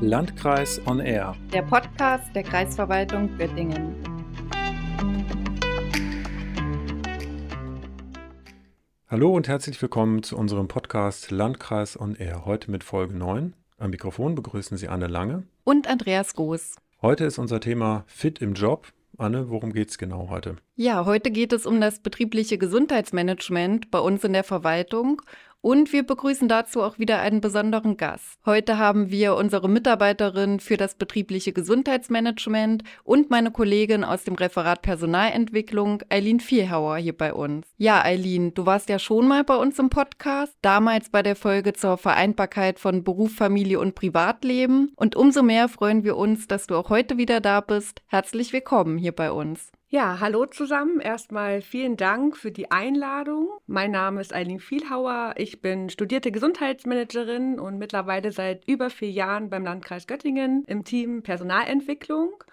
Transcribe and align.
Landkreis 0.00 0.80
on 0.86 1.00
Air. 1.00 1.34
Der 1.52 1.62
Podcast 1.62 2.34
der 2.34 2.42
Kreisverwaltung 2.42 3.36
Göttingen. 3.36 3.94
Hallo 9.08 9.34
und 9.34 9.48
herzlich 9.48 9.82
willkommen 9.82 10.22
zu 10.22 10.36
unserem 10.36 10.68
Podcast 10.68 11.30
Landkreis 11.30 12.00
on 12.00 12.14
Air. 12.14 12.44
Heute 12.44 12.70
mit 12.70 12.84
Folge 12.84 13.14
9. 13.14 13.54
Am 13.78 13.90
Mikrofon 13.90 14.34
begrüßen 14.34 14.76
Sie 14.76 14.88
Anne 14.88 15.08
Lange 15.08 15.42
und 15.64 15.88
Andreas 15.88 16.34
Goos. 16.34 16.76
Heute 17.02 17.24
ist 17.24 17.38
unser 17.38 17.60
Thema 17.60 18.04
Fit 18.06 18.40
im 18.40 18.54
Job. 18.54 18.92
Anne, 19.18 19.50
worum 19.50 19.72
geht 19.72 19.90
es 19.90 19.98
genau 19.98 20.28
heute? 20.30 20.56
Ja, 20.76 21.04
heute 21.04 21.32
geht 21.32 21.52
es 21.52 21.66
um 21.66 21.80
das 21.80 21.98
betriebliche 21.98 22.56
Gesundheitsmanagement 22.56 23.90
bei 23.90 23.98
uns 23.98 24.22
in 24.22 24.32
der 24.32 24.44
Verwaltung 24.44 25.22
und 25.60 25.92
wir 25.92 26.04
begrüßen 26.04 26.48
dazu 26.48 26.82
auch 26.82 26.98
wieder 26.98 27.20
einen 27.20 27.40
besonderen 27.40 27.96
Gast. 27.96 28.38
Heute 28.46 28.78
haben 28.78 29.10
wir 29.10 29.34
unsere 29.34 29.68
Mitarbeiterin 29.68 30.60
für 30.60 30.76
das 30.76 30.94
betriebliche 30.94 31.52
Gesundheitsmanagement 31.52 32.84
und 33.04 33.30
meine 33.30 33.50
Kollegin 33.50 34.04
aus 34.04 34.24
dem 34.24 34.34
Referat 34.34 34.82
Personalentwicklung, 34.82 36.02
Eileen 36.08 36.40
Vielhauer, 36.40 36.98
hier 36.98 37.16
bei 37.16 37.32
uns. 37.34 37.66
Ja, 37.76 38.04
Eileen, 38.04 38.54
du 38.54 38.66
warst 38.66 38.88
ja 38.88 38.98
schon 38.98 39.28
mal 39.28 39.44
bei 39.44 39.56
uns 39.56 39.78
im 39.78 39.90
Podcast, 39.90 40.56
damals 40.62 41.10
bei 41.10 41.22
der 41.22 41.36
Folge 41.36 41.72
zur 41.72 41.98
Vereinbarkeit 41.98 42.78
von 42.78 43.04
Beruf, 43.04 43.34
Familie 43.34 43.80
und 43.80 43.94
Privatleben. 43.94 44.92
Und 44.96 45.16
umso 45.16 45.42
mehr 45.42 45.68
freuen 45.68 46.04
wir 46.04 46.16
uns, 46.16 46.46
dass 46.46 46.66
du 46.66 46.76
auch 46.76 46.90
heute 46.90 47.18
wieder 47.18 47.40
da 47.40 47.60
bist. 47.60 48.02
Herzlich 48.06 48.52
willkommen 48.52 48.98
hier 48.98 49.12
bei 49.12 49.32
uns. 49.32 49.72
Ja, 49.90 50.20
hallo 50.20 50.44
zusammen. 50.44 51.00
Erstmal 51.00 51.62
vielen 51.62 51.96
Dank 51.96 52.36
für 52.36 52.52
die 52.52 52.70
Einladung. 52.70 53.48
Mein 53.66 53.90
Name 53.90 54.20
ist 54.20 54.34
Eileen 54.34 54.60
Vielhauer. 54.60 55.32
Ich 55.38 55.62
bin 55.62 55.88
studierte 55.88 56.30
Gesundheitsmanagerin 56.30 57.58
und 57.58 57.78
mittlerweile 57.78 58.30
seit 58.30 58.68
über 58.68 58.90
vier 58.90 59.10
Jahren 59.10 59.48
beim 59.48 59.64
Landkreis 59.64 60.06
Göttingen 60.06 60.62
im 60.66 60.84
Team 60.84 61.22
Personalentwicklung. 61.22 62.44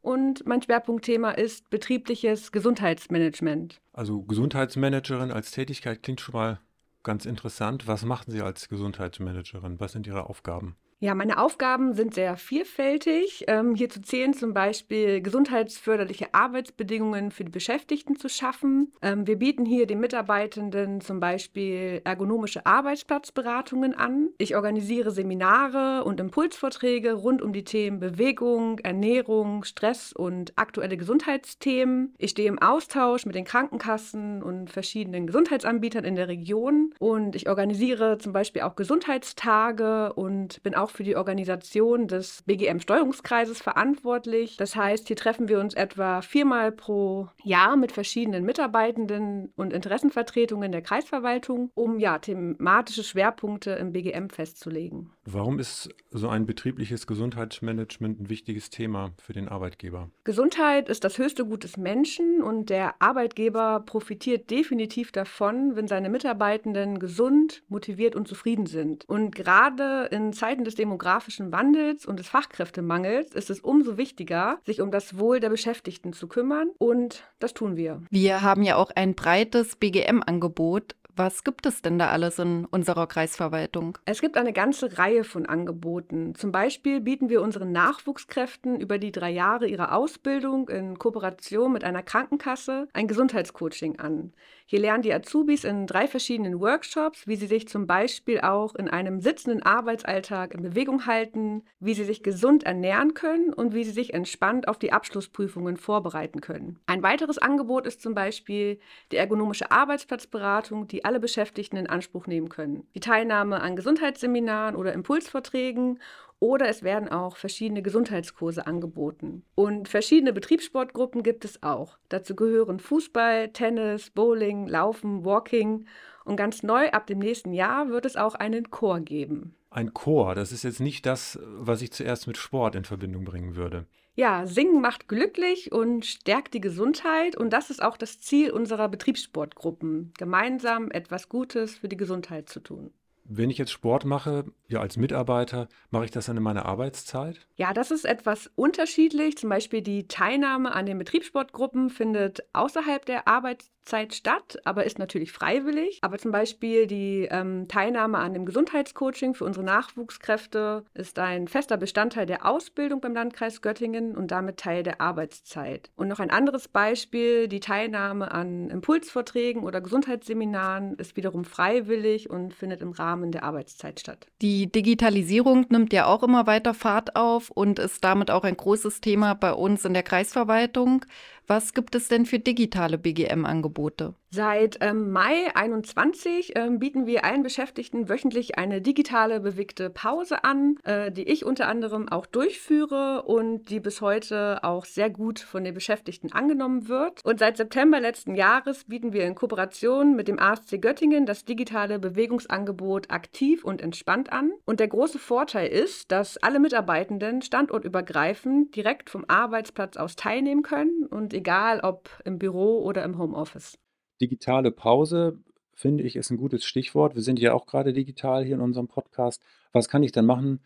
Und 0.00 0.46
mein 0.46 0.62
Schwerpunktthema 0.62 1.32
ist 1.32 1.70
betriebliches 1.70 2.52
Gesundheitsmanagement. 2.52 3.80
Also 3.92 4.22
Gesundheitsmanagerin 4.22 5.32
als 5.32 5.50
Tätigkeit 5.50 6.04
klingt 6.04 6.20
schon 6.20 6.34
mal 6.34 6.60
ganz 7.02 7.26
interessant. 7.26 7.88
Was 7.88 8.04
machen 8.04 8.30
Sie 8.30 8.42
als 8.42 8.68
Gesundheitsmanagerin? 8.68 9.80
Was 9.80 9.90
sind 9.90 10.06
Ihre 10.06 10.30
Aufgaben? 10.30 10.76
Ja, 10.98 11.14
meine 11.14 11.38
Aufgaben 11.38 11.92
sind 11.92 12.14
sehr 12.14 12.38
vielfältig. 12.38 13.44
Ähm, 13.48 13.74
hierzu 13.74 14.00
zählen 14.00 14.32
zum 14.32 14.54
Beispiel 14.54 15.20
gesundheitsförderliche 15.20 16.32
Arbeitsbedingungen 16.32 17.32
für 17.32 17.44
die 17.44 17.50
Beschäftigten 17.50 18.16
zu 18.16 18.30
schaffen. 18.30 18.94
Ähm, 19.02 19.26
wir 19.26 19.36
bieten 19.36 19.66
hier 19.66 19.86
den 19.86 20.00
Mitarbeitenden 20.00 21.02
zum 21.02 21.20
Beispiel 21.20 22.00
ergonomische 22.04 22.64
Arbeitsplatzberatungen 22.64 23.92
an. 23.92 24.30
Ich 24.38 24.56
organisiere 24.56 25.10
Seminare 25.10 26.02
und 26.02 26.18
Impulsvorträge 26.18 27.12
rund 27.12 27.42
um 27.42 27.52
die 27.52 27.64
Themen 27.64 28.00
Bewegung, 28.00 28.78
Ernährung, 28.78 29.64
Stress 29.64 30.14
und 30.14 30.54
aktuelle 30.56 30.96
Gesundheitsthemen. 30.96 32.14
Ich 32.16 32.30
stehe 32.30 32.48
im 32.48 32.58
Austausch 32.58 33.26
mit 33.26 33.34
den 33.34 33.44
Krankenkassen 33.44 34.42
und 34.42 34.70
verschiedenen 34.70 35.26
Gesundheitsanbietern 35.26 36.04
in 36.04 36.14
der 36.14 36.28
Region 36.28 36.94
und 36.98 37.36
ich 37.36 37.50
organisiere 37.50 38.16
zum 38.16 38.32
Beispiel 38.32 38.62
auch 38.62 38.76
Gesundheitstage 38.76 40.14
und 40.14 40.62
bin 40.62 40.74
auch 40.74 40.85
auch 40.86 40.90
für 40.90 41.02
die 41.02 41.16
Organisation 41.16 42.06
des 42.06 42.42
BGM-Steuerungskreises 42.46 43.60
verantwortlich. 43.60 44.56
Das 44.56 44.76
heißt, 44.76 45.08
hier 45.08 45.16
treffen 45.16 45.48
wir 45.48 45.58
uns 45.58 45.74
etwa 45.74 46.22
viermal 46.22 46.70
pro 46.70 47.28
Jahr 47.42 47.76
mit 47.76 47.90
verschiedenen 47.90 48.44
Mitarbeitenden 48.44 49.52
und 49.56 49.72
Interessenvertretungen 49.72 50.70
der 50.70 50.82
Kreisverwaltung, 50.82 51.70
um 51.74 51.98
ja 51.98 52.18
thematische 52.20 53.02
Schwerpunkte 53.02 53.72
im 53.72 53.92
BGM 53.92 54.28
festzulegen. 54.28 55.10
Warum 55.24 55.58
ist 55.58 55.88
so 56.10 56.28
ein 56.28 56.46
betriebliches 56.46 57.08
Gesundheitsmanagement 57.08 58.20
ein 58.20 58.30
wichtiges 58.30 58.70
Thema 58.70 59.10
für 59.20 59.32
den 59.32 59.48
Arbeitgeber? 59.48 60.08
Gesundheit 60.22 60.88
ist 60.88 61.02
das 61.02 61.18
höchste 61.18 61.44
Gut 61.44 61.64
des 61.64 61.76
Menschen 61.76 62.42
und 62.42 62.70
der 62.70 62.94
Arbeitgeber 63.02 63.82
profitiert 63.84 64.50
definitiv 64.50 65.10
davon, 65.10 65.74
wenn 65.74 65.88
seine 65.88 66.10
Mitarbeitenden 66.10 67.00
gesund, 67.00 67.64
motiviert 67.68 68.14
und 68.14 68.28
zufrieden 68.28 68.66
sind. 68.66 69.04
Und 69.08 69.34
gerade 69.34 70.08
in 70.12 70.32
Zeiten 70.32 70.62
des 70.64 70.75
demografischen 70.76 71.52
Wandels 71.52 72.06
und 72.06 72.18
des 72.18 72.28
Fachkräftemangels 72.28 73.34
ist 73.34 73.50
es 73.50 73.60
umso 73.60 73.96
wichtiger, 73.96 74.58
sich 74.64 74.80
um 74.80 74.90
das 74.90 75.18
Wohl 75.18 75.40
der 75.40 75.50
Beschäftigten 75.50 76.12
zu 76.12 76.28
kümmern 76.28 76.70
und 76.78 77.24
das 77.38 77.54
tun 77.54 77.76
wir. 77.76 78.02
Wir 78.10 78.42
haben 78.42 78.62
ja 78.62 78.76
auch 78.76 78.90
ein 78.94 79.14
breites 79.14 79.76
BGM-Angebot. 79.76 80.94
Was 81.18 81.44
gibt 81.44 81.64
es 81.64 81.80
denn 81.80 81.98
da 81.98 82.10
alles 82.10 82.38
in 82.38 82.66
unserer 82.66 83.06
Kreisverwaltung? 83.06 83.96
Es 84.04 84.20
gibt 84.20 84.36
eine 84.36 84.52
ganze 84.52 84.98
Reihe 84.98 85.24
von 85.24 85.46
Angeboten. 85.46 86.34
Zum 86.34 86.52
Beispiel 86.52 87.00
bieten 87.00 87.30
wir 87.30 87.40
unseren 87.40 87.72
Nachwuchskräften 87.72 88.78
über 88.78 88.98
die 88.98 89.12
drei 89.12 89.30
Jahre 89.30 89.66
ihrer 89.66 89.94
Ausbildung 89.94 90.68
in 90.68 90.98
Kooperation 90.98 91.72
mit 91.72 91.84
einer 91.84 92.02
Krankenkasse 92.02 92.88
ein 92.92 93.08
Gesundheitscoaching 93.08 93.98
an. 93.98 94.34
Hier 94.66 94.80
lernen 94.80 95.02
die 95.02 95.14
Azubis 95.14 95.64
in 95.64 95.86
drei 95.86 96.06
verschiedenen 96.06 96.60
Workshops, 96.60 97.26
wie 97.26 97.36
sie 97.36 97.46
sich 97.46 97.66
zum 97.66 97.86
Beispiel 97.86 98.40
auch 98.40 98.74
in 98.74 98.90
einem 98.90 99.20
sitzenden 99.20 99.62
Arbeitsalltag 99.62 100.52
in 100.52 100.62
Bewegung 100.62 101.06
halten, 101.06 101.62
wie 101.80 101.94
sie 101.94 102.04
sich 102.04 102.22
gesund 102.24 102.64
ernähren 102.64 103.14
können 103.14 103.54
und 103.54 103.74
wie 103.74 103.84
sie 103.84 103.92
sich 103.92 104.12
entspannt 104.12 104.68
auf 104.68 104.78
die 104.78 104.92
Abschlussprüfungen 104.92 105.78
vorbereiten 105.78 106.42
können. 106.42 106.78
Ein 106.86 107.02
weiteres 107.02 107.38
Angebot 107.38 107.86
ist 107.86 108.02
zum 108.02 108.14
Beispiel 108.14 108.80
die 109.12 109.16
ergonomische 109.16 109.70
Arbeitsplatzberatung, 109.70 110.88
die 110.88 111.05
alle 111.06 111.20
Beschäftigten 111.20 111.76
in 111.76 111.86
Anspruch 111.86 112.26
nehmen 112.26 112.48
können. 112.48 112.86
Die 112.94 113.00
Teilnahme 113.00 113.60
an 113.60 113.76
Gesundheitsseminaren 113.76 114.74
oder 114.74 114.92
Impulsvorträgen 114.92 116.00
oder 116.38 116.68
es 116.68 116.82
werden 116.82 117.08
auch 117.08 117.36
verschiedene 117.36 117.80
Gesundheitskurse 117.80 118.66
angeboten. 118.66 119.44
Und 119.54 119.88
verschiedene 119.88 120.32
Betriebssportgruppen 120.32 121.22
gibt 121.22 121.44
es 121.44 121.62
auch. 121.62 121.96
Dazu 122.08 122.34
gehören 122.36 122.80
Fußball, 122.80 123.50
Tennis, 123.52 124.10
Bowling, 124.10 124.66
Laufen, 124.66 125.24
Walking. 125.24 125.86
Und 126.24 126.36
ganz 126.36 126.62
neu 126.62 126.90
ab 126.90 127.06
dem 127.06 127.20
nächsten 127.20 127.52
Jahr 127.52 127.88
wird 127.88 128.04
es 128.04 128.16
auch 128.16 128.34
einen 128.34 128.70
Chor 128.70 129.00
geben. 129.00 129.54
Ein 129.70 129.94
Chor, 129.94 130.34
das 130.34 130.52
ist 130.52 130.64
jetzt 130.64 130.80
nicht 130.80 131.06
das, 131.06 131.38
was 131.42 131.82
ich 131.82 131.92
zuerst 131.92 132.26
mit 132.26 132.36
Sport 132.36 132.74
in 132.74 132.84
Verbindung 132.84 133.24
bringen 133.24 133.56
würde. 133.56 133.86
Ja, 134.18 134.46
Singen 134.46 134.80
macht 134.80 135.08
glücklich 135.08 135.72
und 135.72 136.06
stärkt 136.06 136.54
die 136.54 136.60
Gesundheit 136.60 137.36
und 137.36 137.50
das 137.50 137.68
ist 137.70 137.82
auch 137.82 137.98
das 137.98 138.18
Ziel 138.18 138.50
unserer 138.50 138.88
Betriebssportgruppen, 138.88 140.12
gemeinsam 140.16 140.90
etwas 140.90 141.28
Gutes 141.28 141.76
für 141.76 141.88
die 141.88 141.98
Gesundheit 141.98 142.48
zu 142.48 142.60
tun. 142.60 142.94
Wenn 143.28 143.50
ich 143.50 143.58
jetzt 143.58 143.72
Sport 143.72 144.04
mache, 144.04 144.44
ja 144.68 144.80
als 144.80 144.96
Mitarbeiter, 144.96 145.68
mache 145.90 146.04
ich 146.04 146.10
das 146.10 146.26
dann 146.26 146.36
in 146.36 146.42
meiner 146.42 146.66
Arbeitszeit? 146.66 147.46
Ja, 147.56 147.72
das 147.72 147.90
ist 147.90 148.04
etwas 148.04 148.50
unterschiedlich. 148.54 149.36
Zum 149.36 149.50
Beispiel 149.50 149.82
die 149.82 150.08
Teilnahme 150.08 150.72
an 150.72 150.86
den 150.86 150.98
Betriebssportgruppen 150.98 151.90
findet 151.90 152.44
außerhalb 152.52 153.04
der 153.06 153.28
Arbeitszeit 153.28 154.14
statt, 154.14 154.58
aber 154.64 154.84
ist 154.84 154.98
natürlich 154.98 155.32
freiwillig. 155.32 155.98
Aber 156.02 156.18
zum 156.18 156.32
Beispiel 156.32 156.86
die 156.86 157.28
ähm, 157.30 157.68
Teilnahme 157.68 158.18
an 158.18 158.34
dem 158.34 158.44
Gesundheitscoaching 158.44 159.34
für 159.34 159.44
unsere 159.44 159.64
Nachwuchskräfte 159.64 160.84
ist 160.94 161.18
ein 161.18 161.48
fester 161.48 161.76
Bestandteil 161.76 162.26
der 162.26 162.44
Ausbildung 162.46 163.00
beim 163.00 163.14
Landkreis 163.14 163.62
Göttingen 163.62 164.16
und 164.16 164.30
damit 164.30 164.58
Teil 164.58 164.82
der 164.82 165.00
Arbeitszeit. 165.00 165.90
Und 165.96 166.08
noch 166.08 166.20
ein 166.20 166.30
anderes 166.30 166.68
Beispiel, 166.68 167.48
die 167.48 167.60
Teilnahme 167.60 168.32
an 168.32 168.70
Impulsvorträgen 168.70 169.62
oder 169.62 169.80
Gesundheitsseminaren 169.80 170.94
ist 170.96 171.16
wiederum 171.16 171.44
freiwillig 171.44 172.28
und 172.28 172.54
findet 172.54 172.82
im 172.82 172.92
Rahmen 172.92 173.15
Rahmen 173.16 173.32
der 173.32 173.44
Arbeitszeit 173.44 173.98
statt. 173.98 174.26
Die 174.42 174.70
Digitalisierung 174.70 175.64
nimmt 175.70 175.92
ja 175.94 176.04
auch 176.04 176.22
immer 176.22 176.46
weiter 176.46 176.74
Fahrt 176.74 177.16
auf 177.16 177.50
und 177.50 177.78
ist 177.78 178.04
damit 178.04 178.30
auch 178.30 178.44
ein 178.44 178.56
großes 178.56 179.00
Thema 179.00 179.34
bei 179.34 179.52
uns 179.52 179.86
in 179.86 179.94
der 179.94 180.02
Kreisverwaltung. 180.02 181.06
Was 181.46 181.72
gibt 181.72 181.94
es 181.94 182.08
denn 182.08 182.26
für 182.26 182.38
digitale 182.38 182.98
BGM-Angebote? 182.98 184.14
Seit 184.30 184.78
ähm, 184.80 185.12
Mai 185.12 185.54
21 185.54 186.52
ähm, 186.56 186.80
bieten 186.80 187.06
wir 187.06 187.24
allen 187.24 187.44
Beschäftigten 187.44 188.08
wöchentlich 188.08 188.58
eine 188.58 188.82
digitale 188.82 189.38
bewegte 189.38 189.88
Pause 189.88 190.42
an, 190.42 190.76
äh, 190.82 191.12
die 191.12 191.22
ich 191.22 191.44
unter 191.44 191.68
anderem 191.68 192.08
auch 192.08 192.26
durchführe 192.26 193.22
und 193.22 193.70
die 193.70 193.78
bis 193.78 194.00
heute 194.00 194.64
auch 194.64 194.84
sehr 194.84 195.10
gut 195.10 195.38
von 195.38 195.62
den 195.62 195.74
Beschäftigten 195.74 196.32
angenommen 196.32 196.88
wird. 196.88 197.24
Und 197.24 197.38
seit 197.38 197.56
September 197.56 198.00
letzten 198.00 198.34
Jahres 198.34 198.84
bieten 198.84 199.12
wir 199.12 199.24
in 199.24 199.36
Kooperation 199.36 200.16
mit 200.16 200.26
dem 200.26 200.40
ASC 200.40 200.82
Göttingen 200.82 201.24
das 201.24 201.44
digitale 201.44 202.00
Bewegungsangebot 202.00 203.10
aktiv 203.10 203.64
und 203.64 203.80
entspannt 203.80 204.32
an. 204.32 204.50
Und 204.64 204.80
der 204.80 204.88
große 204.88 205.20
Vorteil 205.20 205.68
ist, 205.68 206.10
dass 206.10 206.36
alle 206.38 206.58
Mitarbeitenden 206.58 207.42
standortübergreifend 207.42 208.74
direkt 208.74 209.08
vom 209.08 209.24
Arbeitsplatz 209.28 209.96
aus 209.96 210.16
teilnehmen 210.16 210.62
können 210.62 211.06
und 211.06 211.32
egal 211.32 211.80
ob 211.80 212.10
im 212.24 212.38
Büro 212.38 212.82
oder 212.82 213.04
im 213.04 213.18
Homeoffice. 213.18 213.78
Digitale 214.20 214.70
Pause, 214.70 215.38
finde 215.74 216.04
ich, 216.04 216.16
ist 216.16 216.30
ein 216.30 216.38
gutes 216.38 216.64
Stichwort. 216.64 217.14
Wir 217.14 217.22
sind 217.22 217.38
ja 217.38 217.52
auch 217.52 217.66
gerade 217.66 217.92
digital 217.92 218.44
hier 218.44 218.54
in 218.54 218.60
unserem 218.60 218.88
Podcast. 218.88 219.42
Was 219.72 219.88
kann 219.88 220.02
ich 220.02 220.12
denn 220.12 220.26
machen, 220.26 220.60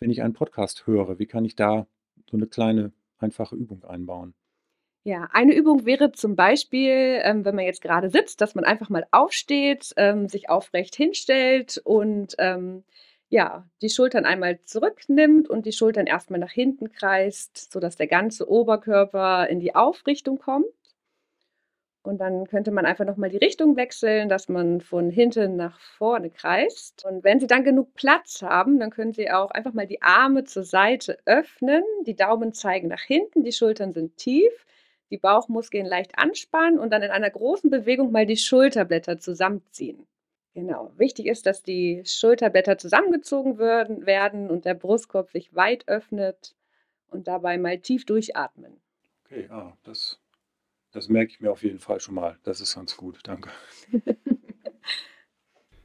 wenn 0.00 0.10
ich 0.10 0.22
einen 0.22 0.32
Podcast 0.32 0.86
höre? 0.86 1.18
Wie 1.18 1.26
kann 1.26 1.44
ich 1.44 1.54
da 1.54 1.86
so 2.30 2.36
eine 2.36 2.46
kleine, 2.46 2.92
einfache 3.18 3.56
Übung 3.56 3.84
einbauen? 3.84 4.34
Ja, 5.06 5.28
eine 5.32 5.54
Übung 5.54 5.84
wäre 5.84 6.12
zum 6.12 6.34
Beispiel, 6.34 7.20
ähm, 7.22 7.44
wenn 7.44 7.54
man 7.54 7.66
jetzt 7.66 7.82
gerade 7.82 8.08
sitzt, 8.08 8.40
dass 8.40 8.54
man 8.54 8.64
einfach 8.64 8.88
mal 8.88 9.06
aufsteht, 9.10 9.92
ähm, 9.98 10.28
sich 10.28 10.48
aufrecht 10.48 10.96
hinstellt 10.96 11.78
und 11.84 12.34
ähm, 12.38 12.84
ja, 13.28 13.68
die 13.82 13.90
Schultern 13.90 14.24
einmal 14.24 14.62
zurücknimmt 14.62 15.50
und 15.50 15.66
die 15.66 15.72
Schultern 15.72 16.06
erstmal 16.06 16.40
nach 16.40 16.52
hinten 16.52 16.90
kreist, 16.90 17.70
sodass 17.70 17.96
der 17.96 18.06
ganze 18.06 18.48
Oberkörper 18.48 19.46
in 19.48 19.60
die 19.60 19.74
Aufrichtung 19.74 20.38
kommt. 20.38 20.66
Und 22.04 22.18
dann 22.18 22.46
könnte 22.46 22.70
man 22.70 22.84
einfach 22.84 23.06
nochmal 23.06 23.30
die 23.30 23.38
Richtung 23.38 23.76
wechseln, 23.76 24.28
dass 24.28 24.50
man 24.50 24.82
von 24.82 25.08
hinten 25.08 25.56
nach 25.56 25.80
vorne 25.80 26.28
kreist. 26.28 27.02
Und 27.06 27.24
wenn 27.24 27.40
Sie 27.40 27.46
dann 27.46 27.64
genug 27.64 27.94
Platz 27.94 28.42
haben, 28.42 28.78
dann 28.78 28.90
können 28.90 29.14
Sie 29.14 29.30
auch 29.30 29.50
einfach 29.50 29.72
mal 29.72 29.86
die 29.86 30.02
Arme 30.02 30.44
zur 30.44 30.64
Seite 30.64 31.18
öffnen. 31.24 31.82
Die 32.06 32.14
Daumen 32.14 32.52
zeigen 32.52 32.88
nach 32.88 33.00
hinten, 33.00 33.42
die 33.42 33.52
Schultern 33.52 33.92
sind 33.92 34.18
tief, 34.18 34.66
die 35.10 35.16
Bauchmuskeln 35.16 35.86
leicht 35.86 36.18
anspannen 36.18 36.78
und 36.78 36.92
dann 36.92 37.02
in 37.02 37.10
einer 37.10 37.30
großen 37.30 37.70
Bewegung 37.70 38.12
mal 38.12 38.26
die 38.26 38.36
Schulterblätter 38.36 39.18
zusammenziehen. 39.18 40.06
Genau. 40.52 40.92
Wichtig 40.98 41.26
ist, 41.26 41.46
dass 41.46 41.62
die 41.62 42.02
Schulterblätter 42.04 42.76
zusammengezogen 42.76 43.58
werden, 43.58 44.50
und 44.50 44.66
der 44.66 44.74
Brustkorb 44.74 45.30
sich 45.30 45.54
weit 45.54 45.88
öffnet 45.88 46.54
und 47.10 47.28
dabei 47.28 47.56
mal 47.56 47.78
tief 47.78 48.04
durchatmen. 48.04 48.78
Okay, 49.24 49.48
ah, 49.50 49.72
das 49.84 50.20
das 50.94 51.08
merke 51.08 51.32
ich 51.32 51.40
mir 51.40 51.50
auf 51.50 51.62
jeden 51.62 51.80
Fall 51.80 52.00
schon 52.00 52.14
mal. 52.14 52.38
Das 52.44 52.60
ist 52.60 52.74
ganz 52.74 52.96
gut. 52.96 53.18
Danke. 53.24 53.50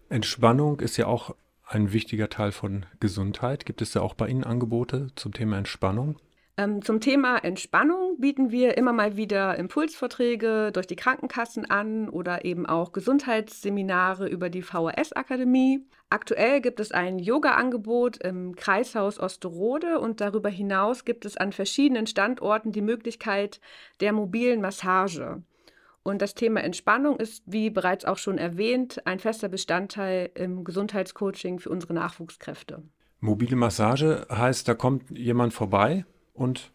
Entspannung 0.09 0.79
ist 0.79 0.97
ja 0.97 1.07
auch 1.07 1.35
ein 1.65 1.93
wichtiger 1.93 2.29
Teil 2.29 2.51
von 2.51 2.85
Gesundheit. 2.99 3.65
Gibt 3.65 3.81
es 3.81 3.91
da 3.91 4.01
auch 4.01 4.13
bei 4.13 4.27
Ihnen 4.27 4.43
Angebote 4.43 5.07
zum 5.15 5.33
Thema 5.33 5.57
Entspannung? 5.57 6.17
Ähm, 6.57 6.81
zum 6.81 6.99
Thema 6.99 7.37
Entspannung 7.37 8.08
bieten 8.19 8.51
wir 8.51 8.77
immer 8.77 8.93
mal 8.93 9.15
wieder 9.15 9.57
Impulsvorträge 9.57 10.71
durch 10.73 10.87
die 10.87 10.95
Krankenkassen 10.95 11.69
an 11.69 12.09
oder 12.09 12.45
eben 12.45 12.65
auch 12.65 12.91
Gesundheitsseminare 12.91 14.27
über 14.27 14.49
die 14.49 14.61
VHS-Akademie. 14.61 15.85
Aktuell 16.09 16.59
gibt 16.61 16.79
es 16.79 16.91
ein 16.91 17.19
Yoga-Angebot 17.19 18.17
im 18.17 18.55
Kreishaus 18.55 19.19
Osterode 19.19 19.99
und 19.99 20.21
darüber 20.21 20.49
hinaus 20.49 21.05
gibt 21.05 21.25
es 21.25 21.37
an 21.37 21.53
verschiedenen 21.53 22.07
Standorten 22.07 22.71
die 22.71 22.81
Möglichkeit 22.81 23.61
der 24.01 24.11
mobilen 24.11 24.59
Massage. 24.59 25.41
Und 26.03 26.21
das 26.21 26.33
Thema 26.33 26.61
Entspannung 26.61 27.17
ist, 27.17 27.43
wie 27.45 27.69
bereits 27.69 28.05
auch 28.05 28.17
schon 28.17 28.37
erwähnt, 28.37 29.05
ein 29.05 29.19
fester 29.19 29.49
Bestandteil 29.49 30.31
im 30.33 30.63
Gesundheitscoaching 30.63 31.59
für 31.59 31.69
unsere 31.69 31.93
Nachwuchskräfte. 31.93 32.83
Mobile 33.19 33.55
Massage 33.55 34.25
heißt, 34.31 34.67
da 34.67 34.73
kommt 34.73 35.11
jemand 35.11 35.53
vorbei 35.53 36.05
und 36.33 36.71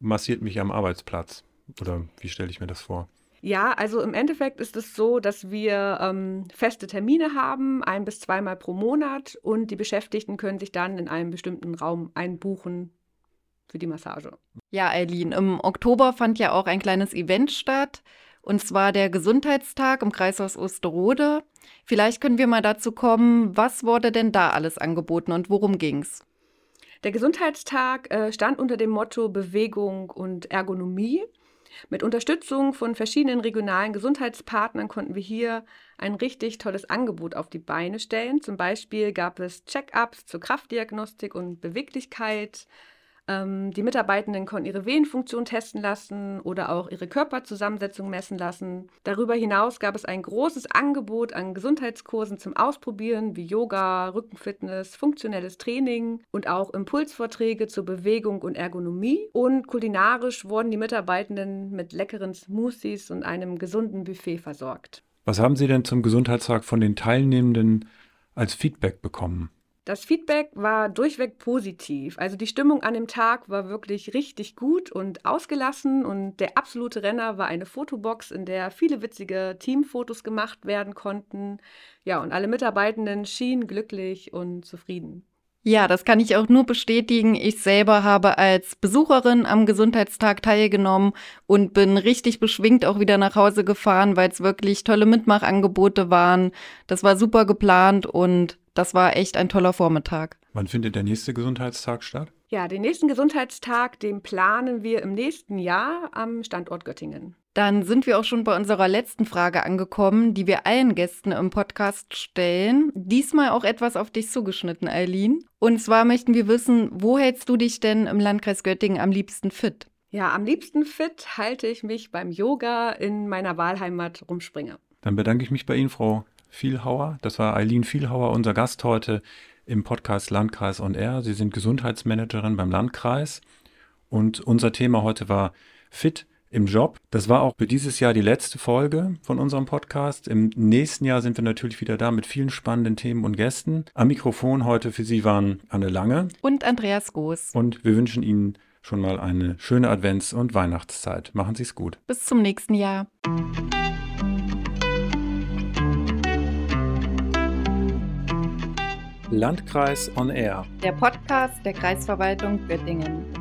massiert 0.00 0.42
mich 0.42 0.60
am 0.60 0.70
Arbeitsplatz. 0.70 1.44
Oder 1.80 2.04
wie 2.20 2.28
stelle 2.28 2.50
ich 2.50 2.60
mir 2.60 2.66
das 2.66 2.80
vor? 2.80 3.08
Ja, 3.40 3.72
also 3.72 4.00
im 4.00 4.14
Endeffekt 4.14 4.60
ist 4.60 4.76
es 4.76 4.96
so, 4.96 5.20
dass 5.20 5.50
wir 5.50 5.98
ähm, 6.00 6.44
feste 6.52 6.86
Termine 6.86 7.34
haben, 7.34 7.84
ein 7.84 8.04
bis 8.04 8.20
zweimal 8.20 8.56
pro 8.56 8.72
Monat 8.72 9.38
und 9.42 9.70
die 9.70 9.76
Beschäftigten 9.76 10.36
können 10.36 10.58
sich 10.58 10.72
dann 10.72 10.98
in 10.98 11.08
einem 11.08 11.30
bestimmten 11.30 11.74
Raum 11.74 12.10
einbuchen 12.14 12.92
für 13.68 13.78
die 13.78 13.86
Massage. 13.86 14.32
Ja, 14.70 14.88
Eileen, 14.88 15.32
im 15.32 15.60
Oktober 15.60 16.12
fand 16.12 16.38
ja 16.38 16.52
auch 16.52 16.66
ein 16.66 16.80
kleines 16.80 17.14
Event 17.14 17.52
statt 17.52 18.02
und 18.42 18.60
zwar 18.60 18.92
der 18.92 19.08
Gesundheitstag 19.10 20.02
im 20.02 20.10
Kreishaus 20.10 20.56
Osterode. 20.56 21.44
Vielleicht 21.84 22.20
können 22.20 22.38
wir 22.38 22.46
mal 22.46 22.62
dazu 22.62 22.92
kommen, 22.92 23.56
was 23.56 23.84
wurde 23.84 24.10
denn 24.10 24.32
da 24.32 24.50
alles 24.50 24.78
angeboten 24.78 25.32
und 25.32 25.48
worum 25.48 25.78
ging's? 25.78 26.24
Der 27.04 27.12
Gesundheitstag 27.12 28.12
äh, 28.12 28.32
stand 28.32 28.58
unter 28.58 28.76
dem 28.76 28.90
Motto 28.90 29.28
Bewegung 29.28 30.10
und 30.10 30.50
Ergonomie. 30.50 31.24
Mit 31.90 32.02
Unterstützung 32.02 32.72
von 32.72 32.96
verschiedenen 32.96 33.40
regionalen 33.40 33.92
Gesundheitspartnern 33.92 34.88
konnten 34.88 35.14
wir 35.14 35.22
hier 35.22 35.64
ein 35.96 36.16
richtig 36.16 36.58
tolles 36.58 36.90
Angebot 36.90 37.36
auf 37.36 37.48
die 37.48 37.60
Beine 37.60 38.00
stellen. 38.00 38.40
Zum 38.40 38.56
Beispiel 38.56 39.12
gab 39.12 39.38
es 39.38 39.64
Check-ups 39.64 40.26
zur 40.26 40.40
Kraftdiagnostik 40.40 41.34
und 41.36 41.60
Beweglichkeit, 41.60 42.66
ähm, 43.28 43.70
die 43.72 43.82
Mitarbeitenden 43.82 44.46
konnten 44.46 44.66
ihre 44.66 44.86
Venenfunktion 44.86 45.44
testen 45.44 45.82
lassen 45.82 46.40
oder 46.40 46.72
auch 46.72 46.90
ihre 46.90 47.06
Körperzusammensetzung 47.06 48.08
messen 48.08 48.38
lassen. 48.38 48.88
Darüber 49.04 49.34
hinaus 49.34 49.78
gab 49.78 49.94
es 49.94 50.06
ein 50.06 50.22
großes 50.22 50.70
Angebot 50.70 51.34
an 51.34 51.52
Gesundheitskursen 51.52 52.38
zum 52.38 52.56
Ausprobieren 52.56 53.36
wie 53.36 53.44
Yoga, 53.44 54.08
Rückenfitness, 54.08 54.96
funktionelles 54.96 55.58
Training 55.58 56.22
und 56.30 56.48
auch 56.48 56.72
Impulsvorträge 56.72 57.66
zur 57.66 57.84
Bewegung 57.84 58.40
und 58.40 58.56
Ergonomie. 58.56 59.28
Und 59.32 59.66
kulinarisch 59.66 60.46
wurden 60.46 60.70
die 60.70 60.78
Mitarbeitenden 60.78 61.70
mit 61.70 61.92
leckeren 61.92 62.32
Smoothies 62.32 63.10
und 63.10 63.24
einem 63.24 63.58
gesunden 63.58 64.04
Buffet 64.04 64.38
versorgt. 64.38 65.04
Was 65.26 65.38
haben 65.38 65.56
Sie 65.56 65.66
denn 65.66 65.84
zum 65.84 66.00
Gesundheitstag 66.02 66.64
von 66.64 66.80
den 66.80 66.96
Teilnehmenden 66.96 67.86
als 68.34 68.54
Feedback 68.54 69.02
bekommen? 69.02 69.50
Das 69.88 70.04
Feedback 70.04 70.50
war 70.52 70.90
durchweg 70.90 71.38
positiv. 71.38 72.18
Also 72.18 72.36
die 72.36 72.46
Stimmung 72.46 72.82
an 72.82 72.92
dem 72.92 73.06
Tag 73.06 73.48
war 73.48 73.70
wirklich 73.70 74.12
richtig 74.12 74.54
gut 74.54 74.92
und 74.92 75.24
ausgelassen 75.24 76.04
und 76.04 76.36
der 76.40 76.58
absolute 76.58 77.02
Renner 77.02 77.38
war 77.38 77.46
eine 77.46 77.64
Fotobox, 77.64 78.30
in 78.30 78.44
der 78.44 78.70
viele 78.70 79.00
witzige 79.00 79.56
Teamfotos 79.58 80.22
gemacht 80.22 80.66
werden 80.66 80.94
konnten. 80.94 81.56
Ja, 82.04 82.20
und 82.20 82.32
alle 82.32 82.48
Mitarbeitenden 82.48 83.24
schienen 83.24 83.66
glücklich 83.66 84.34
und 84.34 84.66
zufrieden. 84.66 85.24
Ja, 85.62 85.88
das 85.88 86.04
kann 86.04 86.20
ich 86.20 86.36
auch 86.36 86.50
nur 86.50 86.64
bestätigen. 86.64 87.34
Ich 87.34 87.62
selber 87.62 88.04
habe 88.04 88.36
als 88.36 88.76
Besucherin 88.76 89.46
am 89.46 89.64
Gesundheitstag 89.64 90.42
teilgenommen 90.42 91.12
und 91.46 91.72
bin 91.72 91.96
richtig 91.96 92.40
beschwingt 92.40 92.84
auch 92.84 93.00
wieder 93.00 93.16
nach 93.16 93.36
Hause 93.36 93.64
gefahren, 93.64 94.16
weil 94.16 94.28
es 94.28 94.42
wirklich 94.42 94.84
tolle 94.84 95.06
Mitmachangebote 95.06 96.10
waren. 96.10 96.52
Das 96.86 97.02
war 97.02 97.16
super 97.16 97.46
geplant 97.46 98.04
und 98.04 98.58
das 98.78 98.94
war 98.94 99.16
echt 99.16 99.36
ein 99.36 99.48
toller 99.48 99.72
Vormittag. 99.72 100.38
Wann 100.52 100.68
findet 100.68 100.94
der 100.94 101.02
nächste 101.02 101.34
Gesundheitstag 101.34 102.04
statt? 102.04 102.32
Ja, 102.48 102.68
den 102.68 102.82
nächsten 102.82 103.08
Gesundheitstag, 103.08 103.98
den 103.98 104.22
planen 104.22 104.84
wir 104.84 105.02
im 105.02 105.14
nächsten 105.14 105.58
Jahr 105.58 106.10
am 106.12 106.44
Standort 106.44 106.84
Göttingen. 106.84 107.34
Dann 107.54 107.82
sind 107.82 108.06
wir 108.06 108.20
auch 108.20 108.24
schon 108.24 108.44
bei 108.44 108.54
unserer 108.54 108.86
letzten 108.86 109.26
Frage 109.26 109.64
angekommen, 109.64 110.32
die 110.32 110.46
wir 110.46 110.64
allen 110.64 110.94
Gästen 110.94 111.32
im 111.32 111.50
Podcast 111.50 112.16
stellen. 112.16 112.92
Diesmal 112.94 113.48
auch 113.48 113.64
etwas 113.64 113.96
auf 113.96 114.12
dich 114.12 114.30
zugeschnitten, 114.30 114.86
Eileen. 114.86 115.40
Und 115.58 115.82
zwar 115.82 116.04
möchten 116.04 116.32
wir 116.32 116.46
wissen, 116.46 116.88
wo 116.92 117.18
hältst 117.18 117.48
du 117.48 117.56
dich 117.56 117.80
denn 117.80 118.06
im 118.06 118.20
Landkreis 118.20 118.62
Göttingen 118.62 119.00
am 119.00 119.10
liebsten 119.10 119.50
fit? 119.50 119.88
Ja, 120.10 120.32
am 120.32 120.44
liebsten 120.44 120.84
fit 120.84 121.36
halte 121.36 121.66
ich 121.66 121.82
mich 121.82 122.12
beim 122.12 122.30
Yoga 122.30 122.90
in 122.90 123.28
meiner 123.28 123.56
Wahlheimat 123.56 124.22
Rumspringe. 124.28 124.78
Dann 125.00 125.16
bedanke 125.16 125.42
ich 125.42 125.50
mich 125.50 125.66
bei 125.66 125.74
Ihnen, 125.74 125.90
Frau 125.90 126.24
Vielhauer. 126.48 127.18
Das 127.22 127.38
war 127.38 127.56
Eileen 127.56 127.84
Vielhauer, 127.84 128.30
unser 128.30 128.54
Gast 128.54 128.84
heute 128.84 129.22
im 129.66 129.84
Podcast 129.84 130.30
Landkreis 130.30 130.80
on 130.80 130.94
Air. 130.94 131.22
Sie 131.22 131.34
sind 131.34 131.52
Gesundheitsmanagerin 131.52 132.56
beim 132.56 132.70
Landkreis 132.70 133.40
und 134.08 134.40
unser 134.40 134.72
Thema 134.72 135.02
heute 135.02 135.28
war 135.28 135.52
Fit 135.90 136.26
im 136.50 136.66
Job. 136.66 136.98
Das 137.10 137.28
war 137.28 137.42
auch 137.42 137.54
für 137.58 137.66
dieses 137.66 138.00
Jahr 138.00 138.14
die 138.14 138.22
letzte 138.22 138.58
Folge 138.58 139.16
von 139.22 139.38
unserem 139.38 139.66
Podcast. 139.66 140.28
Im 140.28 140.50
nächsten 140.56 141.04
Jahr 141.04 141.20
sind 141.20 141.36
wir 141.36 141.44
natürlich 141.44 141.80
wieder 141.80 141.96
da 141.96 142.10
mit 142.10 142.26
vielen 142.26 142.50
spannenden 142.50 142.96
Themen 142.96 143.24
und 143.24 143.36
Gästen. 143.36 143.84
Am 143.94 144.08
Mikrofon 144.08 144.64
heute 144.64 144.92
für 144.92 145.04
Sie 145.04 145.24
waren 145.24 145.60
Anne 145.68 145.88
Lange 145.88 146.28
und 146.40 146.64
Andreas 146.64 147.12
Goos. 147.12 147.50
Und 147.52 147.84
wir 147.84 147.96
wünschen 147.96 148.22
Ihnen 148.22 148.56
schon 148.80 149.00
mal 149.00 149.20
eine 149.20 149.56
schöne 149.58 149.90
Advents- 149.90 150.32
und 150.32 150.54
Weihnachtszeit. 150.54 151.34
Machen 151.34 151.54
Sie 151.54 151.64
es 151.64 151.74
gut. 151.74 151.98
Bis 152.06 152.24
zum 152.24 152.40
nächsten 152.40 152.74
Jahr. 152.74 153.08
Landkreis 159.30 160.10
on 160.16 160.30
Air. 160.30 160.64
Der 160.82 160.92
Podcast 160.92 161.62
der 161.62 161.74
Kreisverwaltung 161.74 162.66
Göttingen. 162.66 163.37